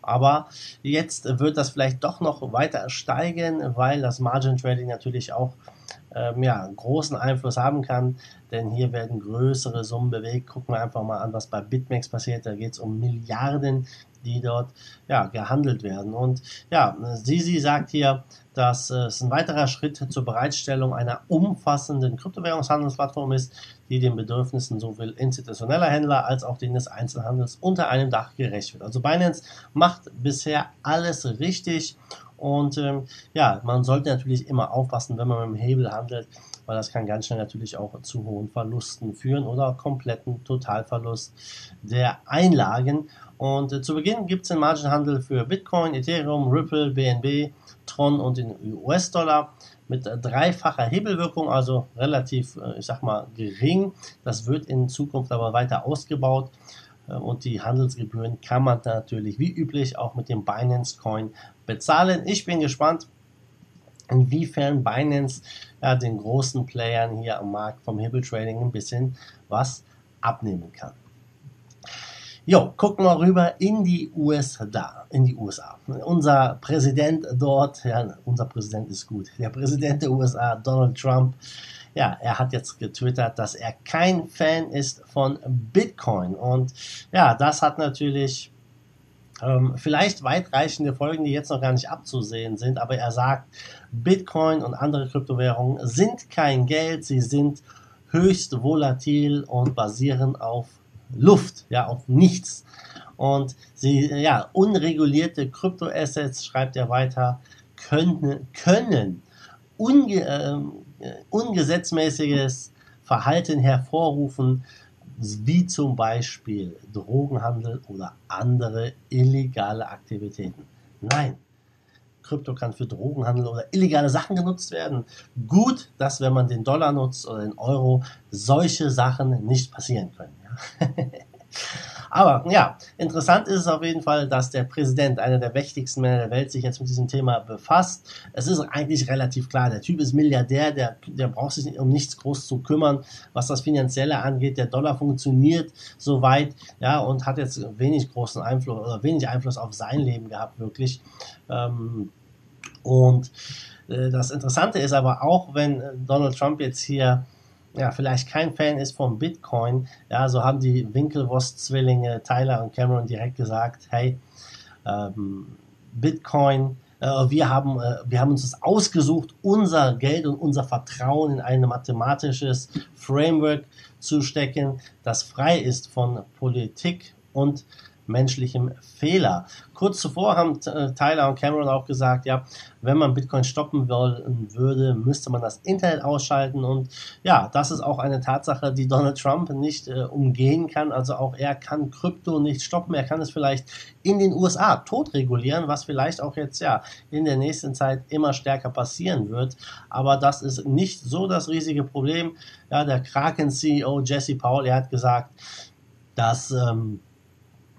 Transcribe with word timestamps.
Aber 0.02 0.48
jetzt 0.82 1.40
wird 1.40 1.56
das 1.58 1.70
vielleicht 1.70 2.04
doch 2.04 2.20
noch 2.20 2.52
weiter 2.52 2.90
steigen, 2.90 3.76
weil 3.76 4.02
das 4.02 4.20
Margin 4.20 4.58
Trading 4.58 4.88
natürlich 4.88 5.34
auch 5.34 5.54
ähm, 6.16 6.44
ja, 6.44 6.70
großen 6.76 7.16
Einfluss 7.16 7.58
haben 7.58 7.82
kann, 7.82 8.18
denn 8.52 8.70
hier 8.70 8.92
werden 8.92 9.20
größere 9.20 9.84
Summen 9.84 10.12
bewegt. 10.12 10.48
Gucken 10.48 10.76
wir 10.76 10.82
einfach 10.82 11.04
mal 11.04 11.20
an, 11.20 11.34
was 11.34 11.48
bei 11.48 11.62
BitMEX 11.62 12.10
passiert. 12.10 12.46
Da 12.46 12.56
geht 12.56 12.74
es 12.74 12.80
um 12.80 13.00
Milliarden, 13.00 13.88
die 14.26 14.42
dort 14.42 14.72
ja, 15.08 15.28
gehandelt 15.28 15.84
werden. 15.84 16.14
Und 16.14 16.42
ja, 16.70 16.96
Sisi 17.16 17.60
sagt 17.60 17.90
hier, 17.90 18.24
dass 18.54 18.90
äh, 18.90 19.06
es 19.06 19.22
ein 19.22 19.32
weiterer 19.32 19.68
Schritt 19.68 19.98
zur 20.10 20.26
Bereitstellung 20.26 20.94
einer 20.94 21.22
umfassenden 21.28 22.18
Kryptowährungshandelsplattform 22.18 23.32
ist, 23.32 23.54
die 23.90 24.00
den 24.00 24.16
Bedürfnissen 24.16 24.80
sowohl 24.80 25.12
institutioneller 25.12 25.90
Händler 25.90 26.26
als 26.26 26.44
auch 26.44 26.58
denen 26.58 26.76
des 26.76 26.88
Einzelhandels 26.88 27.58
unter 27.62 27.90
einem 27.90 28.10
Dach 28.10 28.36
gerecht 28.36 28.74
wird. 28.74 28.84
Also 28.84 29.00
Binance 29.00 29.44
macht 29.74 30.04
bisher 30.22 30.68
alles 30.84 31.40
richtig 31.40 31.98
und 32.42 32.76
ähm, 32.80 33.04
ja, 33.36 33.62
man 33.64 33.84
sollte 33.84 34.10
natürlich 34.10 34.48
immer 34.48 34.72
aufpassen, 34.74 35.16
wenn 35.18 35.28
man 35.28 35.52
mit 35.52 35.60
dem 35.60 35.64
Hebel 35.64 35.92
handelt, 35.92 36.28
weil 36.66 36.76
das 36.76 36.92
kann 36.92 37.06
ganz 37.06 37.28
schnell 37.28 37.38
natürlich 37.38 37.78
auch 37.78 38.02
zu 38.02 38.26
hohen 38.26 38.50
Verlusten 38.50 39.14
führen 39.14 39.46
oder 39.46 39.74
kompletten 39.74 40.44
Totalverlust 40.44 41.36
der 41.84 42.18
Einlagen. 42.26 43.10
Und 43.38 43.72
äh, 43.74 43.82
zu 43.84 43.94
Beginn 43.94 44.26
gibt 44.26 44.44
es 44.44 44.50
den 44.50 44.58
Margenhandel 44.58 45.22
für 45.22 45.46
Bitcoin, 45.46 45.94
Ethereum, 45.94 46.50
Ripple, 46.50 46.90
BNB, 46.90 47.54
Tron 47.86 48.20
und 48.20 48.38
den 48.38 48.56
US-Dollar 48.74 49.54
mit 49.88 50.06
dreifacher 50.06 50.86
Hebelwirkung, 50.86 51.48
also 51.50 51.88
relativ, 51.96 52.56
äh, 52.56 52.80
ich 52.80 52.88
sag 52.88 53.04
mal, 53.04 53.28
gering. 53.36 53.94
Das 54.24 54.48
wird 54.48 54.66
in 54.66 54.90
Zukunft 54.90 55.32
aber 55.32 55.54
weiter 55.54 55.86
ausgebaut. 55.86 56.50
Äh, 57.08 57.14
und 57.14 57.44
die 57.46 57.62
Handelsgebühren 57.62 58.42
kann 58.42 58.64
man 58.64 58.82
natürlich 58.84 59.40
wie 59.40 59.52
üblich 59.52 59.98
auch 59.98 60.16
mit 60.16 60.30
dem 60.30 60.46
Binance 60.46 60.98
Coin 60.98 61.32
bezahlen. 61.66 62.24
Ich 62.26 62.46
bin 62.46 62.60
gespannt, 62.60 63.08
inwiefern 64.10 64.84
Binance 64.84 65.42
ja, 65.82 65.96
den 65.96 66.18
großen 66.18 66.66
Playern 66.66 67.18
hier 67.18 67.40
am 67.40 67.52
Markt 67.52 67.84
vom 67.84 68.00
Hebel 68.00 68.22
Trading 68.22 68.62
ein 68.62 68.72
bisschen 68.72 69.16
was 69.48 69.84
abnehmen 70.22 70.72
kann. 70.72 70.94
Jo, 72.44 72.74
gucken 72.76 73.06
wir 73.06 73.20
rüber 73.20 73.54
in 73.60 73.84
die 73.84 74.12
USA, 74.16 75.06
in 75.12 75.26
die 75.26 75.36
USA. 75.36 75.78
Unser 75.86 76.58
Präsident 76.60 77.26
dort, 77.36 77.84
ja, 77.86 78.16
unser 78.26 78.46
Präsident 78.46 78.90
ist 78.90 79.06
gut. 79.06 79.30
Der 79.38 79.50
Präsident 79.50 80.02
der 80.02 80.12
USA, 80.12 80.56
Donald 80.56 80.98
Trump, 80.98 81.36
ja, 81.94 82.18
er 82.22 82.40
hat 82.40 82.54
jetzt 82.54 82.80
getwittert, 82.80 83.38
dass 83.38 83.56
er 83.56 83.74
kein 83.84 84.28
Fan 84.28 84.72
ist 84.72 85.04
von 85.06 85.40
Bitcoin. 85.46 86.36
Und 86.36 86.74
ja, 87.12 87.34
das 87.36 87.62
hat 87.62 87.78
natürlich 87.78 88.52
ähm, 89.42 89.74
vielleicht 89.78 90.24
weitreichende 90.24 90.94
Folgen, 90.94 91.26
die 91.26 91.32
jetzt 91.32 91.50
noch 91.50 91.62
gar 91.62 91.74
nicht 91.74 91.90
abzusehen 91.90 92.58
sind. 92.58 92.78
Aber 92.78 92.96
er 92.98 93.12
sagt, 93.12 93.48
Bitcoin 93.92 94.64
und 94.64 94.74
andere 94.74 95.08
Kryptowährungen 95.08 95.86
sind 95.88 96.30
kein 96.30 96.66
Geld, 96.66 97.06
sie 97.06 97.22
sind 97.22 97.62
höchst 98.10 98.62
volatil 98.62 99.44
und 99.44 99.76
basieren 99.76 100.36
auf 100.36 100.68
Luft, 101.16 101.66
ja, 101.70 101.88
auf 101.88 102.08
nichts. 102.08 102.64
Und 103.18 103.56
sie, 103.74 104.08
ja, 104.08 104.50
unregulierte 104.54 105.50
Kryptoassets, 105.50 106.46
schreibt 106.46 106.76
er 106.76 106.90
weiter, 106.90 107.40
können, 107.76 108.48
können 108.54 109.24
unge, 109.78 110.22
äh, 110.22 110.58
ungesetzmäßiges 111.30 112.72
Verhalten 113.04 113.60
hervorrufen, 113.60 114.64
wie 115.18 115.66
zum 115.66 115.96
Beispiel 115.96 116.76
Drogenhandel 116.92 117.82
oder 117.88 118.14
andere 118.28 118.94
illegale 119.10 119.88
Aktivitäten. 119.88 120.64
Nein, 121.02 121.36
Krypto 122.24 122.56
kann 122.56 122.74
für 122.74 122.88
Drogenhandel 122.88 123.48
oder 123.48 123.66
illegale 123.74 124.10
Sachen 124.10 124.36
genutzt 124.36 124.72
werden. 124.72 125.06
Gut, 125.48 125.92
dass 125.98 126.22
wenn 126.22 126.34
man 126.34 126.48
den 126.48 126.64
Dollar 126.64 126.92
nutzt 126.92 127.28
oder 127.28 127.42
den 127.42 127.58
Euro, 127.58 128.04
solche 128.30 128.90
Sachen 128.90 129.46
nicht 129.46 129.72
passieren 129.72 130.12
können. 130.16 130.36
Ja? 130.44 130.88
Aber 132.12 132.44
ja, 132.52 132.78
interessant 132.98 133.48
ist 133.48 133.62
es 133.62 133.68
auf 133.68 133.82
jeden 133.84 134.02
Fall, 134.02 134.28
dass 134.28 134.50
der 134.50 134.66
Präsident, 134.66 135.18
einer 135.18 135.40
der 135.40 135.54
mächtigsten 135.54 136.02
Männer 136.02 136.18
der 136.18 136.32
Welt, 136.32 136.52
sich 136.52 136.62
jetzt 136.62 136.82
mit 136.82 136.90
diesem 136.90 137.08
Thema 137.08 137.40
befasst. 137.40 138.06
Es 138.34 138.48
ist 138.48 138.60
eigentlich 138.60 139.10
relativ 139.10 139.48
klar, 139.48 139.70
der 139.70 139.80
Typ 139.80 140.02
ist 140.02 140.12
Milliardär, 140.12 140.74
der, 140.74 140.98
der 141.08 141.30
braucht 141.30 141.54
sich 141.54 141.80
um 141.80 141.88
nichts 141.88 142.18
groß 142.18 142.48
zu 142.48 142.60
kümmern, 142.60 143.06
was 143.32 143.48
das 143.48 143.62
Finanzielle 143.62 144.22
angeht. 144.22 144.58
Der 144.58 144.66
Dollar 144.66 144.98
funktioniert 144.98 145.72
soweit, 145.98 146.54
ja, 146.82 147.00
und 147.00 147.26
hat 147.26 147.38
jetzt 147.38 147.66
wenig 147.80 148.12
großen 148.12 148.42
Einfluss 148.42 148.80
oder 148.80 149.02
wenig 149.04 149.30
Einfluss 149.30 149.58
auf 149.58 149.74
sein 149.74 150.02
Leben 150.02 150.28
gehabt, 150.28 150.60
wirklich. 150.60 151.02
Ähm, 151.50 152.12
und 152.84 153.32
äh, 153.88 154.10
das 154.10 154.32
Interessante 154.32 154.80
ist 154.80 154.92
aber 154.92 155.24
auch, 155.24 155.54
wenn 155.54 155.82
Donald 156.06 156.38
Trump 156.38 156.60
jetzt 156.60 156.82
hier 156.82 157.26
ja, 157.74 157.92
vielleicht 157.92 158.30
kein 158.30 158.54
Fan 158.54 158.78
ist 158.78 158.96
von 158.96 159.18
Bitcoin, 159.18 159.88
ja, 160.10 160.28
so 160.28 160.44
haben 160.44 160.60
die 160.60 160.94
Winklevoss-Zwillinge 160.94 162.22
Tyler 162.24 162.64
und 162.64 162.74
Cameron 162.74 163.08
direkt 163.08 163.38
gesagt, 163.38 163.88
hey, 163.90 164.18
ähm, 164.86 165.56
Bitcoin, 165.94 166.78
äh, 167.00 167.08
wir, 167.30 167.50
haben, 167.50 167.80
äh, 167.80 167.98
wir 168.06 168.20
haben 168.20 168.32
uns 168.32 168.44
das 168.50 168.62
ausgesucht, 168.62 169.34
unser 169.42 169.96
Geld 169.96 170.26
und 170.26 170.36
unser 170.36 170.64
Vertrauen 170.64 171.34
in 171.34 171.42
ein 171.42 171.62
mathematisches 171.62 172.70
Framework 172.94 173.66
zu 174.00 174.22
stecken, 174.22 174.80
das 175.04 175.24
frei 175.24 175.60
ist 175.60 175.92
von 175.92 176.24
Politik 176.40 177.14
und 177.34 177.66
menschlichem 178.12 178.72
Fehler. 178.82 179.46
Kurz 179.74 180.00
zuvor 180.00 180.36
haben 180.36 180.60
äh, 180.66 180.94
Tyler 180.94 181.30
und 181.30 181.40
Cameron 181.40 181.68
auch 181.68 181.86
gesagt, 181.86 182.26
ja, 182.26 182.44
wenn 182.82 182.98
man 182.98 183.14
Bitcoin 183.14 183.44
stoppen 183.44 183.90
wollen 183.90 184.48
würde, 184.54 184.94
müsste 184.94 185.32
man 185.32 185.42
das 185.42 185.58
Internet 185.64 186.04
ausschalten. 186.04 186.64
Und 186.64 186.90
ja, 187.24 187.50
das 187.52 187.72
ist 187.72 187.82
auch 187.82 188.00
eine 188.00 188.20
Tatsache, 188.20 188.74
die 188.74 188.88
Donald 188.88 189.18
Trump 189.18 189.50
nicht 189.50 189.88
äh, 189.88 190.04
umgehen 190.04 190.68
kann. 190.68 190.92
Also 190.92 191.16
auch 191.16 191.36
er 191.36 191.56
kann 191.56 191.90
Krypto 191.90 192.40
nicht 192.40 192.62
stoppen. 192.62 192.94
Er 192.94 193.04
kann 193.04 193.22
es 193.22 193.32
vielleicht 193.32 193.70
in 194.04 194.20
den 194.20 194.34
USA 194.34 194.78
tot 194.78 195.14
regulieren, 195.14 195.68
was 195.68 195.86
vielleicht 195.86 196.22
auch 196.22 196.36
jetzt 196.36 196.60
ja 196.60 196.84
in 197.10 197.26
der 197.26 197.38
nächsten 197.38 197.74
Zeit 197.74 198.04
immer 198.10 198.34
stärker 198.34 198.70
passieren 198.70 199.30
wird. 199.30 199.56
Aber 199.90 200.18
das 200.18 200.42
ist 200.42 200.66
nicht 200.66 201.02
so 201.02 201.28
das 201.28 201.50
riesige 201.50 201.84
Problem. 201.84 202.38
Ja, 202.70 202.84
der 202.84 203.02
Kraken-CEO 203.02 204.02
Jesse 204.02 204.36
Powell, 204.36 204.68
er 204.68 204.76
hat 204.76 204.90
gesagt, 204.90 205.34
dass 206.16 206.52
ähm, 206.52 207.00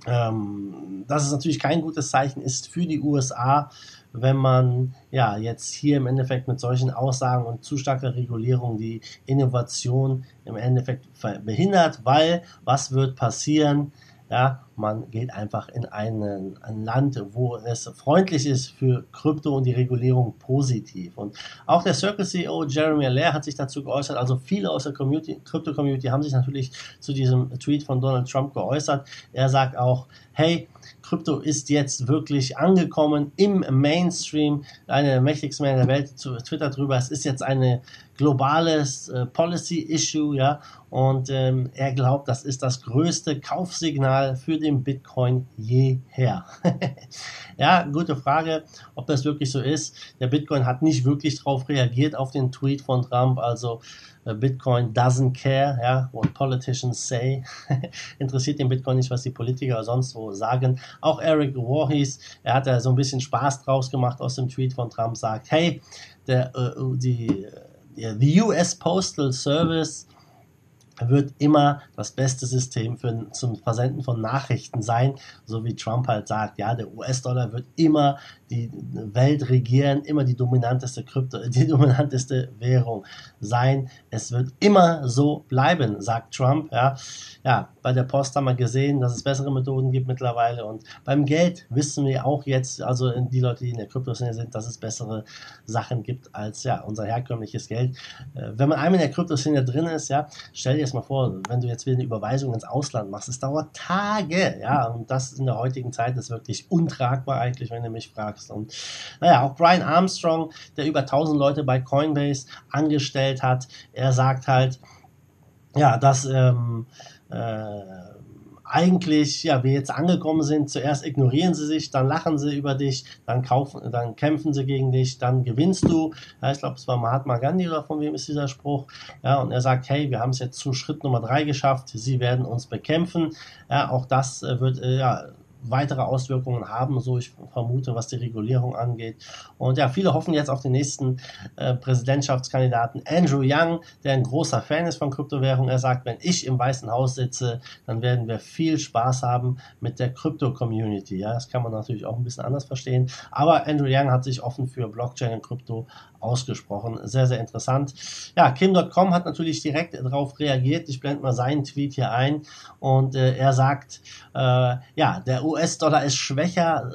ähm, 0.06 1.04
dass 1.06 1.25
es 1.25 1.32
natürlich 1.32 1.58
kein 1.58 1.81
gutes 1.81 2.10
Zeichen 2.10 2.43
ist 2.43 2.69
für 2.69 2.87
die 2.87 3.00
USA, 3.00 3.70
wenn 4.12 4.37
man 4.37 4.94
ja 5.10 5.37
jetzt 5.37 5.72
hier 5.72 5.96
im 5.96 6.06
Endeffekt 6.06 6.49
mit 6.49 6.60
solchen 6.60 6.90
Aussagen 6.90 7.46
und 7.46 7.64
zu 7.64 7.76
starker 7.76 8.14
Regulierung 8.14 8.76
die 8.76 9.00
Innovation 9.26 10.25
im 10.44 10.56
Endeffekt 10.56 11.06
behindert, 11.44 12.00
weil 12.04 12.43
was 12.64 12.93
wird 12.93 13.16
passieren? 13.16 13.93
Ja, 14.28 14.64
man 14.76 15.10
geht 15.10 15.32
einfach 15.32 15.69
in 15.69 15.86
einen, 15.86 16.62
ein 16.62 16.84
Land, 16.84 17.22
wo 17.32 17.56
es 17.56 17.90
freundlich 17.94 18.46
ist 18.46 18.70
für 18.70 19.04
Krypto 19.12 19.56
und 19.56 19.64
die 19.64 19.72
Regulierung 19.72 20.34
positiv. 20.38 21.16
Und 21.16 21.36
auch 21.66 21.82
der 21.82 21.94
Circle 21.94 22.26
CEO 22.26 22.64
Jeremy 22.64 23.06
Allaire 23.06 23.32
hat 23.32 23.44
sich 23.44 23.54
dazu 23.54 23.84
geäußert. 23.84 24.16
Also 24.16 24.36
viele 24.36 24.70
aus 24.70 24.84
der 24.84 24.92
Krypto-Community 24.92 26.06
haben 26.08 26.22
sich 26.22 26.32
natürlich 26.32 26.72
zu 27.00 27.12
diesem 27.12 27.58
Tweet 27.58 27.82
von 27.82 28.00
Donald 28.00 28.30
Trump 28.30 28.54
geäußert. 28.54 29.06
Er 29.32 29.48
sagt 29.48 29.76
auch, 29.76 30.06
hey, 30.32 30.69
Krypto 31.02 31.38
ist 31.40 31.69
jetzt 31.69 32.08
wirklich 32.08 32.56
angekommen 32.56 33.32
im 33.36 33.64
Mainstream. 33.70 34.64
Eine 34.86 35.08
der 35.08 35.20
mächtigsten 35.20 35.66
Männer 35.66 35.78
der 35.78 35.88
Welt 35.88 36.19
zu 36.19 36.36
Twitter 36.36 36.70
drüber. 36.70 36.96
Es 36.96 37.10
ist 37.10 37.24
jetzt 37.24 37.42
eine 37.42 37.82
globales 38.16 39.08
äh, 39.08 39.26
Policy-Issue, 39.26 40.36
ja, 40.36 40.60
und 40.90 41.30
ähm, 41.30 41.70
er 41.74 41.92
glaubt, 41.92 42.28
das 42.28 42.44
ist 42.44 42.62
das 42.62 42.82
größte 42.82 43.40
Kaufsignal 43.40 44.36
für 44.36 44.58
den 44.62 44.82
Bitcoin 44.82 45.47
jeher. 45.56 46.44
ja, 47.59 47.82
gute 47.85 48.17
Frage, 48.17 48.64
ob 48.94 49.06
das 49.06 49.25
wirklich 49.25 49.50
so 49.50 49.61
ist. 49.61 49.97
Der 50.20 50.29
Bitcoin 50.29 50.64
hat 50.64 50.82
nicht 50.82 51.05
wirklich 51.05 51.38
darauf 51.38 51.69
reagiert 51.69 52.17
auf 52.17 52.31
den 52.31 52.50
Tweet 52.50 52.82
von 52.82 53.03
Trump, 53.03 53.38
also 53.38 53.81
äh, 54.25 54.35
Bitcoin 54.35 54.94
doesn't 54.94 55.35
care, 55.35 55.79
ja, 55.82 56.09
what 56.12 56.32
politicians 56.35 57.06
say. 57.06 57.44
Interessiert 58.19 58.59
den 58.59 58.69
Bitcoin 58.69 58.97
nicht, 58.97 59.11
was 59.11 59.23
die 59.23 59.31
Politiker 59.31 59.82
sonst 59.85 60.14
wo 60.14 60.32
sagen. 60.32 60.81
Auch 61.00 61.20
Eric 61.20 61.55
Voorhees, 61.55 62.19
er 62.43 62.55
hat 62.55 62.67
da 62.67 62.81
so 62.81 62.91
ein 62.91 62.97
bisschen 62.97 63.20
Spaß 63.20 63.65
draus 63.65 63.91
gemacht 63.91 64.20
aus 64.20 64.37
dem 64.37 64.49
Tweet 64.49 64.73
von 64.73 64.91
Trump, 64.91 65.17
sagt, 65.17 65.50
hey, 65.50 65.82
der, 66.26 66.55
äh, 66.55 66.97
die 66.97 67.47
the 67.94 68.41
US 68.43 68.75
Postal 68.75 69.32
Service 69.32 70.06
wird 71.08 71.34
immer 71.38 71.82
das 71.96 72.12
beste 72.12 72.46
System 72.46 72.96
für, 72.96 73.31
zum 73.32 73.56
Versenden 73.56 74.02
von 74.02 74.20
Nachrichten 74.20 74.82
sein, 74.82 75.14
so 75.44 75.64
wie 75.64 75.75
Trump 75.75 76.08
halt 76.08 76.28
sagt, 76.28 76.58
ja, 76.58 76.75
der 76.75 76.93
US-Dollar 76.94 77.52
wird 77.52 77.66
immer 77.76 78.19
die 78.50 78.70
Welt 78.93 79.49
regieren, 79.49 80.02
immer 80.02 80.25
die 80.25 80.37
dominanteste 80.37 81.04
Krypto, 81.04 81.38
die 81.49 81.66
dominanteste 81.66 82.52
Währung 82.58 83.04
sein. 83.40 83.88
Es 84.10 84.31
wird 84.31 84.52
immer 84.60 85.08
so 85.08 85.44
bleiben, 85.49 86.00
sagt 86.00 86.34
Trump. 86.34 86.70
Ja, 86.70 86.96
ja 87.44 87.69
bei 87.81 87.93
der 87.93 88.05
Post 88.05 88.37
haben 88.37 88.44
wir 88.44 88.55
gesehen, 88.55 89.00
dass 89.00 89.14
es 89.14 89.22
bessere 89.22 89.52
Methoden 89.52 89.90
gibt 89.90 90.06
mittlerweile 90.06 90.64
und 90.64 90.84
beim 91.05 91.25
Geld 91.25 91.66
wissen 91.70 92.06
wir 92.06 92.26
auch 92.26 92.44
jetzt, 92.44 92.82
also 92.82 93.10
die 93.20 93.40
Leute, 93.40 93.64
die 93.64 93.70
in 93.70 93.78
der 93.78 93.87
Kryptoszene 93.87 94.34
sind, 94.34 94.55
dass 94.55 94.66
es 94.66 94.78
bessere 94.78 95.25
Sachen 95.64 96.02
gibt 96.02 96.34
als 96.34 96.62
ja 96.64 96.81
unser 96.82 97.06
herkömmliches 97.06 97.69
Geld. 97.69 97.96
Äh, 98.34 98.52
wenn 98.55 98.69
man 98.69 98.78
einmal 98.78 99.00
in 99.00 99.06
der 99.06 99.10
Kryptoszene 99.10 99.64
drin 99.64 99.87
ist, 99.87 100.08
ja, 100.08 100.28
stell 100.52 100.76
dir 100.76 100.82
jetzt 100.93 100.94
mal 100.94 101.03
vor, 101.03 101.41
wenn 101.49 101.61
du 101.61 101.69
jetzt 101.69 101.87
wieder 101.87 101.97
eine 101.97 102.05
Überweisung 102.05 102.53
ins 102.55 102.65
Ausland 102.65 103.11
machst, 103.11 103.29
es 103.29 103.39
dauert 103.39 103.75
Tage, 103.75 104.59
ja, 104.61 104.87
und 104.87 105.11
das 105.11 105.33
in 105.33 105.47
der 105.47 105.56
heutigen 105.59 105.93
Zeit 105.93 106.17
ist 106.17 106.31
wirklich 106.31 106.71
untragbar 106.71 107.41
eigentlich, 107.41 107.71
wenn 107.71 107.83
du 107.83 107.91
mich 107.91 108.11
fragst. 108.12 108.50
Und 108.50 108.73
naja, 109.21 109.43
auch 109.43 109.55
Brian 109.55 109.83
Armstrong, 109.83 110.53
der 110.77 110.87
über 110.87 111.00
1000 111.00 111.39
Leute 111.39 111.65
bei 111.65 111.81
Coinbase 111.81 112.47
angestellt 112.71 113.43
hat, 113.43 113.69
er 113.93 114.12
sagt 114.12 114.47
halt, 114.49 114.81
ja, 115.75 115.97
dass 115.97 116.27
ähm, 116.27 116.87
äh, 117.31 117.81
eigentlich, 118.72 119.42
ja, 119.42 119.62
wir 119.62 119.72
jetzt 119.72 119.90
angekommen 119.90 120.42
sind, 120.42 120.70
zuerst 120.70 121.04
ignorieren 121.04 121.54
sie 121.54 121.66
sich, 121.66 121.90
dann 121.90 122.08
lachen 122.08 122.38
sie 122.38 122.56
über 122.56 122.74
dich, 122.74 123.04
dann 123.26 123.42
kaufen, 123.42 123.92
dann 123.92 124.16
kämpfen 124.16 124.54
sie 124.54 124.64
gegen 124.64 124.92
dich, 124.92 125.19
dann 125.19 125.44
gewinnst 125.44 125.84
du. 125.90 126.14
Ja, 126.40 126.52
ich 126.52 126.58
glaube, 126.58 126.76
es 126.76 126.88
war 126.88 126.96
Mahatma 126.96 127.36
Gandhi 127.36 127.69
oder 127.69 127.82
von 127.84 128.00
wem 128.00 128.14
ist 128.14 128.28
dieser 128.28 128.48
Spruch? 128.48 128.86
Ja, 129.22 129.40
und 129.42 129.52
er 129.52 129.60
sagt, 129.60 129.90
hey, 129.90 130.10
wir 130.10 130.20
haben 130.20 130.30
es 130.30 130.38
jetzt 130.38 130.58
zu 130.58 130.72
Schritt 130.72 131.04
Nummer 131.04 131.20
drei 131.20 131.44
geschafft, 131.44 131.90
sie 131.90 132.19
werden 132.19 132.46
uns 132.46 132.66
bekämpfen. 132.66 133.30
Ja, 133.69 133.90
auch 133.90 134.06
das 134.06 134.42
äh, 134.42 134.58
wird, 134.58 134.80
äh, 134.80 134.98
ja, 134.98 135.26
weitere 135.62 136.03
Auswirkungen 136.03 136.69
haben, 136.69 137.00
so 137.00 137.19
ich 137.19 137.32
vermute, 137.53 137.94
was 137.94 138.09
die 138.09 138.17
Regulierung 138.17 138.76
angeht. 138.76 139.17
Und 139.59 139.79
ja, 139.79 139.88
viele 139.88 140.14
hoffen 140.14 140.35
jetzt 140.35 140.50
auf 140.50 140.61
den 140.61 140.73
nächsten 140.73 141.19
äh, 141.56 141.75
Präsidentschaftskandidaten 141.75 143.03
Andrew 143.06 143.43
Young, 143.44 143.81
der 144.05 144.14
ein 144.14 144.23
großer 144.23 144.62
Fan 144.62 144.87
ist 144.87 144.97
von 144.97 145.11
Kryptowährungen. 145.11 145.70
Er 145.70 145.79
sagt, 145.79 146.05
wenn 146.05 146.19
ich 146.20 146.47
im 146.47 146.59
Weißen 146.59 146.91
Haus 146.91 147.14
sitze, 147.14 147.61
dann 147.87 148.03
werden 148.03 148.29
wir 148.29 148.38
viel 148.38 148.79
Spaß 148.79 149.23
haben 149.23 149.59
mit 149.81 149.99
der 149.99 150.12
Krypto-Community. 150.12 151.19
Ja, 151.19 151.32
das 151.32 151.49
kann 151.49 151.62
man 151.62 151.73
natürlich 151.73 152.06
auch 152.06 152.17
ein 152.17 152.25
bisschen 152.25 152.44
anders 152.44 152.65
verstehen. 152.65 153.11
Aber 153.31 153.67
Andrew 153.67 153.87
Young 153.88 154.11
hat 154.11 154.25
sich 154.25 154.43
offen 154.43 154.67
für 154.67 154.88
Blockchain 154.88 155.32
und 155.32 155.43
Krypto 155.43 155.87
ausgesprochen. 156.23 157.00
Sehr, 157.03 157.26
sehr 157.26 157.41
interessant. 157.41 157.94
Ja, 158.37 158.50
Kim.com 158.53 159.12
hat 159.12 159.25
natürlich 159.25 159.61
direkt 159.61 159.94
darauf 159.94 160.38
reagiert. 160.38 160.88
Ich 160.88 161.00
blende 161.00 161.23
mal 161.23 161.32
seinen 161.32 161.65
Tweet 161.65 161.94
hier 161.94 162.12
ein 162.12 162.43
und 162.79 163.15
äh, 163.15 163.37
er 163.37 163.53
sagt, 163.53 164.00
äh, 164.35 164.76
ja, 164.94 165.20
der 165.26 165.44
US-Dollar 165.52 166.04
ist 166.04 166.16
schwächer, 166.16 166.90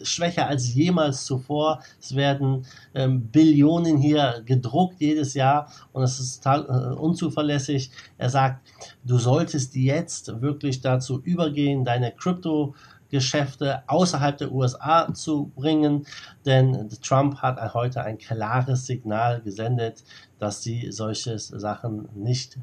äh, 0.00 0.04
schwächer 0.04 0.46
als 0.46 0.74
jemals 0.74 1.24
zuvor. 1.24 1.80
Es 2.00 2.14
werden 2.14 2.66
ähm, 2.94 3.28
Billionen 3.28 3.96
hier 3.96 4.42
gedruckt 4.44 5.00
jedes 5.00 5.34
Jahr 5.34 5.70
und 5.92 6.02
es 6.02 6.20
ist 6.20 6.42
total 6.42 6.64
äh, 6.64 6.94
unzuverlässig. 6.94 7.90
Er 8.18 8.30
sagt, 8.30 8.66
du 9.04 9.18
solltest 9.18 9.74
jetzt 9.74 10.40
wirklich 10.40 10.80
dazu 10.80 11.20
übergehen, 11.22 11.84
deine 11.84 12.12
Krypto 12.12 12.74
Geschäfte 13.10 13.82
außerhalb 13.88 14.38
der 14.38 14.52
USA 14.52 15.12
zu 15.12 15.50
bringen, 15.56 16.06
denn 16.46 16.88
Trump 17.02 17.38
hat 17.38 17.74
heute 17.74 18.02
ein 18.02 18.18
klares 18.18 18.86
Signal 18.86 19.42
gesendet, 19.42 20.04
dass 20.38 20.62
sie 20.62 20.92
solche 20.92 21.38
Sachen 21.38 22.08
nicht 22.14 22.56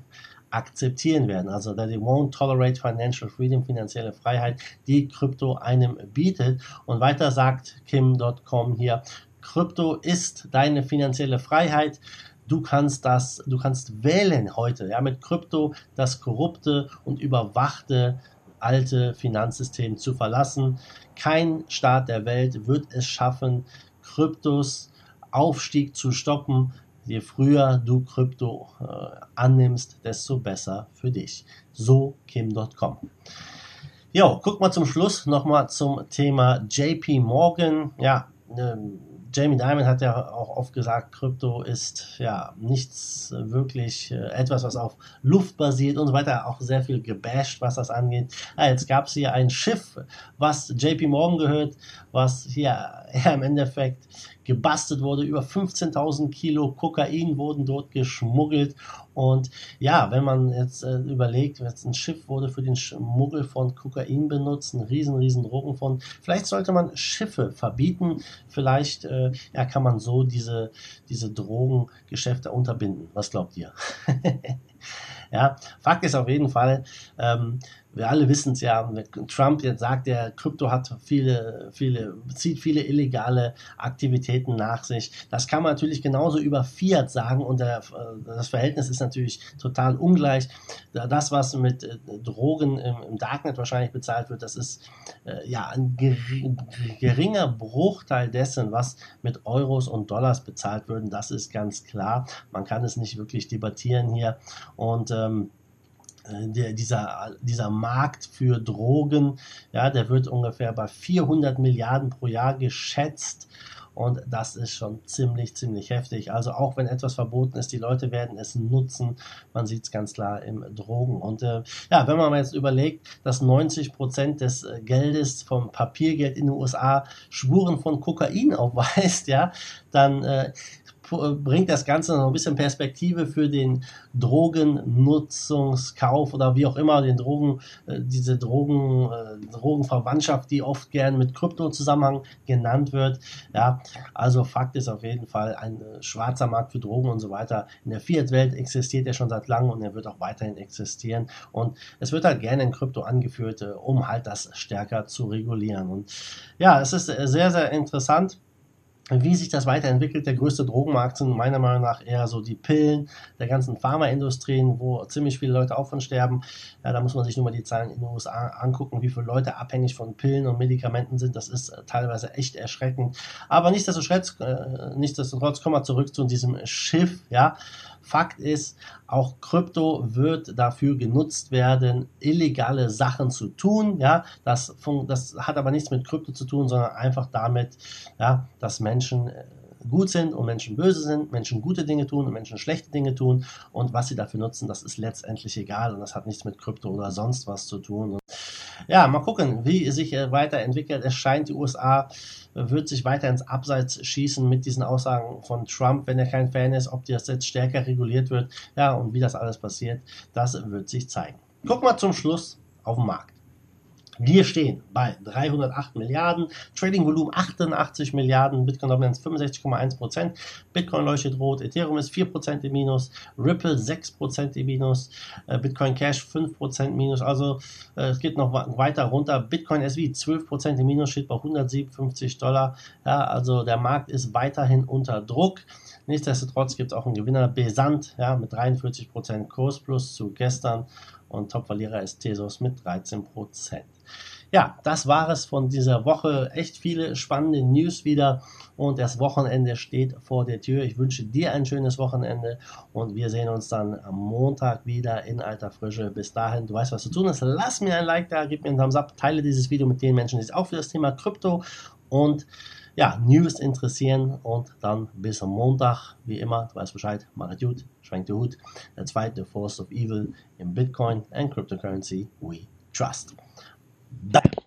akzeptieren 0.49 1.27
werden. 1.27 1.49
Also 1.49 1.73
they 1.73 1.97
won't 1.97 2.31
tolerate 2.31 2.79
financial 2.79 3.29
freedom, 3.29 3.65
finanzielle 3.65 4.13
Freiheit, 4.13 4.61
die 4.87 5.07
Krypto 5.07 5.55
einem 5.55 5.97
bietet. 6.13 6.61
Und 6.85 6.99
weiter 6.99 7.31
sagt 7.31 7.81
Kim.com 7.85 8.75
hier, 8.75 9.03
Krypto 9.41 9.95
ist 9.95 10.47
deine 10.51 10.83
finanzielle 10.83 11.39
Freiheit. 11.39 11.99
Du 12.47 12.61
kannst 12.61 13.03
das, 13.05 13.43
du 13.45 13.57
kannst 13.57 14.03
wählen 14.03 14.55
heute, 14.55 14.87
ja, 14.87 15.01
mit 15.01 15.21
Krypto 15.21 15.73
das 15.95 16.21
korrupte 16.21 16.89
und 17.03 17.19
überwachte 17.19 18.19
alte 18.59 19.13
Finanzsystem 19.13 19.97
zu 19.97 20.13
verlassen. 20.13 20.79
Kein 21.15 21.65
Staat 21.67 22.09
der 22.09 22.25
Welt 22.25 22.67
wird 22.67 22.87
es 22.91 23.05
schaffen, 23.05 23.65
Kryptos 24.01 24.91
Aufstieg 25.31 25.95
zu 25.95 26.11
stoppen. 26.11 26.73
Je 27.07 27.21
früher 27.21 27.77
du 27.77 28.01
Krypto 28.01 28.67
äh, 28.81 29.25
annimmst, 29.35 30.03
desto 30.03 30.39
besser 30.39 30.87
für 30.93 31.09
dich. 31.09 31.45
So 31.71 32.17
Kim.com. 32.27 32.97
Jo, 34.11 34.39
guck 34.43 34.59
mal 34.59 34.71
zum 34.71 34.85
Schluss 34.85 35.25
nochmal 35.25 35.69
zum 35.69 36.09
Thema 36.09 36.65
JP 36.69 37.19
Morgan. 37.21 37.91
Ja, 37.97 38.27
ähm, 38.57 38.99
Jamie 39.33 39.57
Dimon 39.57 39.85
hat 39.85 40.01
ja 40.01 40.29
auch 40.31 40.57
oft 40.57 40.73
gesagt, 40.73 41.13
Krypto 41.13 41.61
ist 41.61 42.15
ja 42.19 42.53
nichts 42.57 43.31
wirklich, 43.31 44.11
äh, 44.11 44.31
etwas, 44.31 44.63
was 44.63 44.75
auf 44.75 44.97
Luft 45.21 45.57
basiert 45.57 45.97
und 45.97 46.07
so 46.07 46.13
weiter, 46.13 46.47
auch 46.47 46.61
sehr 46.61 46.81
viel 46.81 47.01
gebasht, 47.01 47.61
was 47.61 47.75
das 47.75 47.89
angeht. 47.89 48.33
Ja, 48.57 48.67
jetzt 48.67 48.87
gab 48.87 49.07
es 49.07 49.13
hier 49.13 49.33
ein 49.33 49.49
Schiff, 49.49 49.99
was 50.37 50.73
JP 50.75 51.07
Morgan 51.07 51.37
gehört, 51.37 51.77
was 52.11 52.43
hier 52.43 52.69
ja, 53.13 53.33
im 53.33 53.43
Endeffekt 53.43 54.07
gebastelt 54.43 55.01
wurde. 55.01 55.23
Über 55.23 55.41
15.000 55.41 56.29
Kilo 56.29 56.71
Kokain 56.71 57.37
wurden 57.37 57.65
dort 57.65 57.91
geschmuggelt. 57.91 58.75
Und 59.17 59.49
ja, 59.79 60.11
wenn 60.11 60.23
man 60.23 60.49
jetzt 60.49 60.83
äh, 60.83 60.97
überlegt, 60.99 61.57
jetzt 61.57 61.85
ein 61.85 61.95
Schiff 61.95 62.27
wurde 62.27 62.49
für 62.49 62.61
den 62.61 62.75
Schmuggel 62.75 63.43
von 63.43 63.73
Kokain 63.73 64.27
benutzt, 64.27 64.75
ein 64.75 64.81
riesen, 64.81 65.15
riesen 65.15 65.41
Drogenfond. 65.41 66.03
Vielleicht 66.21 66.45
sollte 66.45 66.71
man 66.71 66.95
Schiffe 66.95 67.51
verbieten. 67.51 68.21
Vielleicht 68.47 69.05
äh, 69.05 69.31
ja, 69.55 69.65
kann 69.65 69.81
man 69.81 69.97
so 69.97 70.21
diese, 70.21 70.69
diese 71.09 71.31
Drogengeschäfte 71.31 72.51
unterbinden. 72.51 73.07
Was 73.15 73.31
glaubt 73.31 73.57
ihr? 73.57 73.73
ja, 75.31 75.55
Fakt 75.79 76.03
ist 76.03 76.13
auf 76.13 76.29
jeden 76.29 76.49
Fall, 76.49 76.83
ähm, 77.17 77.57
wir 77.97 78.09
alle 78.09 78.29
wissen 78.29 78.53
es 78.53 78.61
ja, 78.61 78.91
Trump 79.27 79.63
jetzt 79.63 79.79
sagt, 79.79 80.07
der 80.07 80.31
Krypto 80.31 80.71
hat 80.71 80.95
viele, 81.03 81.69
viele, 81.71 82.15
zieht 82.33 82.59
viele 82.59 82.81
illegale 82.81 83.53
Aktivitäten 83.77 84.55
nach 84.55 84.83
sich. 84.83 85.11
Das 85.29 85.47
kann 85.47 85.63
man 85.63 85.73
natürlich 85.73 86.01
genauso 86.01 86.39
über 86.39 86.63
Fiat 86.63 87.11
sagen 87.11 87.43
und 87.43 87.59
der, 87.59 87.81
das 88.25 88.49
Verhältnis 88.49 88.89
ist 88.89 88.99
natürlich 88.99 89.39
total 89.59 89.95
ungleich. 89.97 90.47
Das, 90.93 91.31
was 91.31 91.55
mit 91.55 91.83
äh, 91.83 91.97
Drogen 92.23 92.77
im, 92.77 92.95
im 93.09 93.17
Darknet 93.17 93.57
wahrscheinlich 93.57 93.91
bezahlt 93.91 94.29
wird, 94.29 94.41
das 94.41 94.55
ist 94.55 94.89
äh, 95.25 95.47
ja 95.47 95.67
ein 95.67 95.95
geringer 96.99 97.47
Bruchteil 97.47 98.29
dessen, 98.29 98.71
was 98.71 98.97
mit 99.21 99.45
Euros 99.45 99.87
und 99.87 100.11
Dollars 100.11 100.43
bezahlt 100.43 100.87
würden. 100.87 101.09
Das 101.09 101.31
ist 101.31 101.51
ganz 101.51 101.83
klar. 101.83 102.27
Man 102.51 102.63
kann 102.63 102.83
es 102.83 102.97
nicht 102.97 103.17
wirklich 103.17 103.47
debattieren 103.47 104.13
hier 104.13 104.37
und 104.75 105.11
ähm, 105.11 105.51
äh, 105.51 105.56
der, 106.47 106.73
dieser, 106.73 107.35
dieser 107.41 107.69
Markt 107.69 108.25
für 108.25 108.59
Drogen, 108.59 109.39
ja, 109.71 109.89
der 109.89 110.09
wird 110.09 110.27
ungefähr 110.27 110.73
bei 110.73 110.87
400 110.87 111.59
Milliarden 111.59 112.09
pro 112.09 112.27
Jahr 112.27 112.57
geschätzt. 112.57 113.47
Und 113.97 114.21
das 114.27 114.55
ist 114.55 114.75
schon 114.75 115.03
ziemlich, 115.07 115.55
ziemlich 115.55 115.89
heftig. 115.89 116.31
Also 116.31 116.51
auch 116.51 116.77
wenn 116.77 116.85
etwas 116.85 117.15
verboten 117.15 117.57
ist, 117.57 117.71
die 117.71 117.79
Leute 117.79 118.11
werden 118.11 118.37
es 118.37 118.53
nutzen. 118.53 119.15
Man 119.55 119.65
sieht 119.65 119.85
es 119.85 119.91
ganz 119.91 120.13
klar 120.13 120.43
im 120.43 120.63
Drogen. 120.75 121.19
Und 121.19 121.41
äh, 121.41 121.63
ja, 121.89 122.07
wenn 122.07 122.17
man 122.17 122.31
jetzt 122.35 122.53
überlegt, 122.53 123.07
dass 123.23 123.41
90 123.41 123.93
Prozent 123.93 124.41
des 124.41 124.63
äh, 124.63 124.81
Geldes 124.81 125.41
vom 125.41 125.71
Papiergeld 125.71 126.37
in 126.37 126.45
den 126.45 126.53
USA 126.53 127.05
Spuren 127.31 127.79
von 127.79 127.99
Kokain 127.99 128.53
aufweist, 128.55 129.27
ja, 129.27 129.51
dann 129.89 130.23
äh, 130.23 130.53
bringt 131.09 131.69
das 131.69 131.85
Ganze 131.85 132.15
noch 132.15 132.27
ein 132.27 132.33
bisschen 132.33 132.55
Perspektive 132.55 133.25
für 133.27 133.49
den 133.49 133.83
Drogennutzungskauf 134.13 136.33
oder 136.33 136.55
wie 136.55 136.65
auch 136.65 136.75
immer, 136.75 137.01
den 137.01 137.17
Drogen, 137.17 137.61
äh, 137.85 137.99
diese 138.01 138.37
Drogen, 138.37 139.11
äh, 139.11 139.39
Drogenverwandtschaft, 139.51 140.51
die 140.51 140.61
oft 140.61 140.91
gern 140.91 141.17
mit 141.17 141.33
Krypto-Zusammenhang 141.33 142.23
genannt 142.45 142.93
wird. 142.93 143.19
Ja, 143.53 143.81
also 144.13 144.43
Fakt 144.43 144.75
ist 144.75 144.87
auf 144.87 145.03
jeden 145.03 145.27
Fall 145.27 145.55
ein 145.55 145.81
äh, 145.81 146.01
schwarzer 146.01 146.47
Markt 146.47 146.71
für 146.71 146.79
Drogen 146.79 147.09
und 147.09 147.19
so 147.19 147.29
weiter. 147.29 147.67
In 147.85 147.91
der 147.91 147.99
Fiat-Welt 147.99 148.53
existiert 148.53 149.07
er 149.07 149.13
schon 149.13 149.29
seit 149.29 149.47
langem 149.47 149.71
und 149.71 149.81
er 149.81 149.93
wird 149.93 150.07
auch 150.07 150.19
weiterhin 150.19 150.57
existieren. 150.57 151.27
Und 151.51 151.77
es 151.99 152.11
wird 152.11 152.25
halt 152.25 152.41
gerne 152.41 152.63
in 152.63 152.71
Krypto 152.71 153.01
angeführt, 153.01 153.61
um 153.83 154.07
halt 154.07 154.27
das 154.27 154.49
stärker 154.53 155.05
zu 155.05 155.27
regulieren. 155.27 155.89
Und 155.89 156.11
ja, 156.59 156.81
es 156.81 156.93
ist 156.93 157.05
sehr, 157.05 157.51
sehr 157.51 157.71
interessant 157.71 158.39
wie 159.09 159.35
sich 159.35 159.49
das 159.49 159.65
weiterentwickelt. 159.65 160.25
Der 160.27 160.33
größte 160.33 160.65
Drogenmarkt 160.65 161.17
sind 161.17 161.29
meiner 161.29 161.59
Meinung 161.59 161.81
nach 161.81 162.05
eher 162.05 162.27
so 162.27 162.41
die 162.41 162.55
Pillen 162.55 163.09
der 163.39 163.47
ganzen 163.47 163.77
Pharmaindustrien, 163.77 164.79
wo 164.79 165.03
ziemlich 165.05 165.39
viele 165.39 165.53
Leute 165.53 165.77
auch 165.77 165.89
von 165.89 166.01
sterben. 166.01 166.41
Ja, 166.83 166.91
da 166.91 166.99
muss 166.99 167.15
man 167.15 167.23
sich 167.23 167.37
nur 167.37 167.45
mal 167.45 167.51
die 167.51 167.63
Zahlen 167.63 167.89
in 167.89 167.99
den 167.99 168.09
USA 168.09 168.47
angucken, 168.47 169.01
wie 169.01 169.09
viele 169.09 169.25
Leute 169.25 169.57
abhängig 169.57 169.95
von 169.95 170.15
Pillen 170.15 170.47
und 170.47 170.59
Medikamenten 170.59 171.17
sind. 171.17 171.35
Das 171.35 171.47
ist 171.47 171.69
äh, 171.69 171.83
teilweise 171.85 172.33
echt 172.33 172.55
erschreckend. 172.55 173.17
Aber 173.47 173.71
nichtsdestotrotz, 173.71 174.35
äh, 174.39 174.95
nichtsdestotrotz 174.97 175.61
kommen 175.61 175.75
wir 175.75 175.83
zurück 175.83 176.13
zu 176.13 176.25
diesem 176.25 176.57
Schiff. 176.65 177.19
Ja, 177.29 177.55
Fakt 178.01 178.39
ist, 178.39 178.77
auch 179.07 179.39
Krypto 179.41 180.03
wird 180.15 180.57
dafür 180.59 180.97
genutzt 180.97 181.51
werden, 181.51 182.07
illegale 182.19 182.89
Sachen 182.89 183.31
zu 183.31 183.49
tun. 183.49 183.99
Ja, 183.99 184.25
das, 184.43 184.75
das 185.07 185.35
hat 185.37 185.57
aber 185.57 185.71
nichts 185.71 185.91
mit 185.91 186.05
Krypto 186.05 186.31
zu 186.33 186.45
tun, 186.45 186.67
sondern 186.67 186.91
einfach 186.91 187.27
damit, 187.27 187.77
ja, 188.19 188.47
dass 188.59 188.79
Menschen 188.79 189.29
äh, 189.29 189.45
gut 189.89 190.09
sind 190.09 190.33
und 190.33 190.45
Menschen 190.45 190.75
böse 190.75 191.01
sind, 191.01 191.31
Menschen 191.31 191.61
gute 191.61 191.85
Dinge 191.85 192.07
tun 192.07 192.25
und 192.25 192.33
Menschen 192.33 192.57
schlechte 192.57 192.91
Dinge 192.91 193.15
tun 193.15 193.45
und 193.71 193.93
was 193.93 194.09
sie 194.09 194.15
dafür 194.15 194.41
nutzen, 194.41 194.67
das 194.67 194.83
ist 194.83 194.97
letztendlich 194.97 195.55
egal 195.57 195.93
und 195.93 196.01
das 196.01 196.15
hat 196.15 196.27
nichts 196.27 196.43
mit 196.43 196.57
Krypto 196.57 196.89
oder 196.89 197.11
sonst 197.11 197.47
was 197.47 197.67
zu 197.67 197.79
tun. 197.79 198.19
Ja, 198.87 199.07
mal 199.07 199.19
gucken, 199.19 199.65
wie 199.65 199.89
sich 199.91 200.13
äh, 200.13 200.31
weiterentwickelt. 200.31 201.03
Es 201.03 201.13
scheint, 201.13 201.49
die 201.49 201.53
USA 201.53 202.09
äh, 202.55 202.69
wird 202.69 202.87
sich 202.87 203.03
weiter 203.03 203.29
ins 203.29 203.41
Abseits 203.41 204.05
schießen 204.05 204.47
mit 204.47 204.65
diesen 204.65 204.83
Aussagen 204.83 205.43
von 205.43 205.65
Trump, 205.65 206.07
wenn 206.07 206.19
er 206.19 206.25
kein 206.25 206.51
Fan 206.51 206.73
ist, 206.73 206.87
ob 206.87 207.05
das 207.05 207.27
jetzt 207.27 207.47
stärker 207.47 207.85
reguliert 207.85 208.29
wird. 208.29 208.51
Ja, 208.75 208.93
und 208.93 209.13
wie 209.13 209.19
das 209.19 209.35
alles 209.35 209.57
passiert, 209.57 210.01
das 210.33 210.69
wird 210.71 210.87
sich 210.89 211.09
zeigen. 211.09 211.37
Gucken 211.65 211.87
wir 211.87 211.97
zum 211.97 212.13
Schluss 212.13 212.59
auf 212.83 212.95
den 212.95 213.05
Markt. 213.05 213.36
Wir 214.19 214.43
stehen 214.43 214.81
bei 214.93 215.15
308 215.23 215.95
Milliarden, 215.95 216.47
Trading-Volumen 216.75 217.31
88 217.33 218.13
Milliarden, 218.13 218.65
Bitcoin 218.65 218.89
Dominance 218.89 219.21
65,1 219.21 219.97
Prozent, 219.97 220.37
Bitcoin 220.73 221.05
leuchtet 221.05 221.39
rot, 221.39 221.61
Ethereum 221.61 221.97
ist 221.97 222.09
4 222.09 222.31
Prozent 222.31 222.63
im 222.63 222.71
Minus, 222.71 223.11
Ripple 223.37 223.77
6 223.77 224.11
Prozent 224.11 224.57
im 224.57 224.65
Minus, 224.65 225.11
äh, 225.45 225.59
Bitcoin 225.59 225.93
Cash 225.93 226.25
5 226.25 226.57
Prozent 226.57 226.95
Minus, 226.95 227.21
also 227.21 227.59
äh, 227.95 228.09
es 228.09 228.19
geht 228.19 228.37
noch 228.37 228.53
weiter 228.77 229.05
runter. 229.05 229.39
Bitcoin 229.39 229.81
SV 229.81 230.11
12 230.13 230.47
Prozent 230.47 230.79
im 230.79 230.87
Minus, 230.87 231.11
steht 231.11 231.27
bei 231.27 231.35
157 231.35 232.39
Dollar. 232.39 232.75
Ja, 233.05 233.23
also 233.25 233.63
der 233.63 233.77
Markt 233.77 234.09
ist 234.09 234.33
weiterhin 234.33 234.83
unter 234.85 235.21
Druck. 235.21 235.61
Nichtsdestotrotz 236.07 236.75
gibt 236.75 236.91
es 236.91 236.97
auch 236.97 237.05
einen 237.05 237.15
Gewinner, 237.15 237.47
Besant, 237.47 238.15
ja, 238.17 238.35
mit 238.35 238.51
43% 238.53 239.47
Kurs 239.47 239.79
plus 239.79 240.15
zu 240.15 240.31
gestern. 240.31 240.85
Und 241.29 241.51
Top-Verlierer 241.51 242.01
ist 242.01 242.19
Tesos 242.19 242.61
mit 242.61 242.79
13%. 242.79 243.23
Ja, 244.51 244.77
das 244.83 245.07
war 245.07 245.29
es 245.29 245.45
von 245.45 245.67
dieser 245.67 246.05
Woche. 246.05 246.51
Echt 246.53 246.77
viele 246.77 247.15
spannende 247.15 247.61
News 247.61 248.05
wieder 248.05 248.43
und 248.77 248.97
das 248.97 249.19
Wochenende 249.19 249.75
steht 249.75 250.15
vor 250.21 250.45
der 250.45 250.61
Tür. 250.61 250.83
Ich 250.83 250.97
wünsche 250.97 251.25
dir 251.25 251.51
ein 251.51 251.65
schönes 251.65 251.97
Wochenende 251.97 252.57
und 252.93 253.13
wir 253.15 253.29
sehen 253.29 253.49
uns 253.49 253.67
dann 253.67 253.99
am 254.03 254.15
Montag 254.15 254.85
wieder 254.85 255.25
in 255.25 255.41
alter 255.41 255.69
Frische. 255.69 256.11
Bis 256.11 256.31
dahin, 256.31 256.65
du 256.65 256.73
weißt, 256.73 256.93
was 256.93 257.03
zu 257.03 257.11
tun 257.11 257.27
ist. 257.27 257.41
Lass 257.41 257.81
mir 257.81 257.97
ein 257.97 258.05
Like 258.05 258.29
da, 258.29 258.45
gib 258.45 258.63
mir 258.63 258.69
einen 258.69 258.77
Thumbs 258.77 258.95
up, 258.95 259.17
teile 259.17 259.41
dieses 259.41 259.69
Video 259.69 259.85
mit 259.85 260.01
den 260.01 260.15
Menschen, 260.15 260.39
die 260.39 260.45
sich 260.45 260.55
auch 260.55 260.67
für 260.67 260.77
das 260.77 260.87
Thema 260.87 261.11
Krypto 261.11 261.63
und 262.09 262.47
ja, 262.95 263.21
News 263.23 263.59
interessieren 263.59 264.39
und 264.41 264.75
dann 264.79 265.07
bis 265.13 265.43
am 265.43 265.49
Montag, 265.49 266.15
wie 266.25 266.39
immer, 266.39 266.67
du 266.67 266.75
weißt 266.75 266.93
Bescheid, 266.93 267.27
mach 267.35 267.51
es 267.51 267.59
gut, 267.59 267.85
schwenkt 268.01 268.29
den 268.29 268.37
Hut. 268.37 268.57
Der 268.95 269.05
zweite 269.05 269.45
Force 269.45 269.79
of 269.79 269.91
Evil 269.91 270.33
im 270.57 270.73
Bitcoin 270.73 271.23
and 271.31 271.53
Cryptocurrency 271.53 272.27
we 272.41 272.61
trust. 272.93 273.35
Bye. 274.23 274.66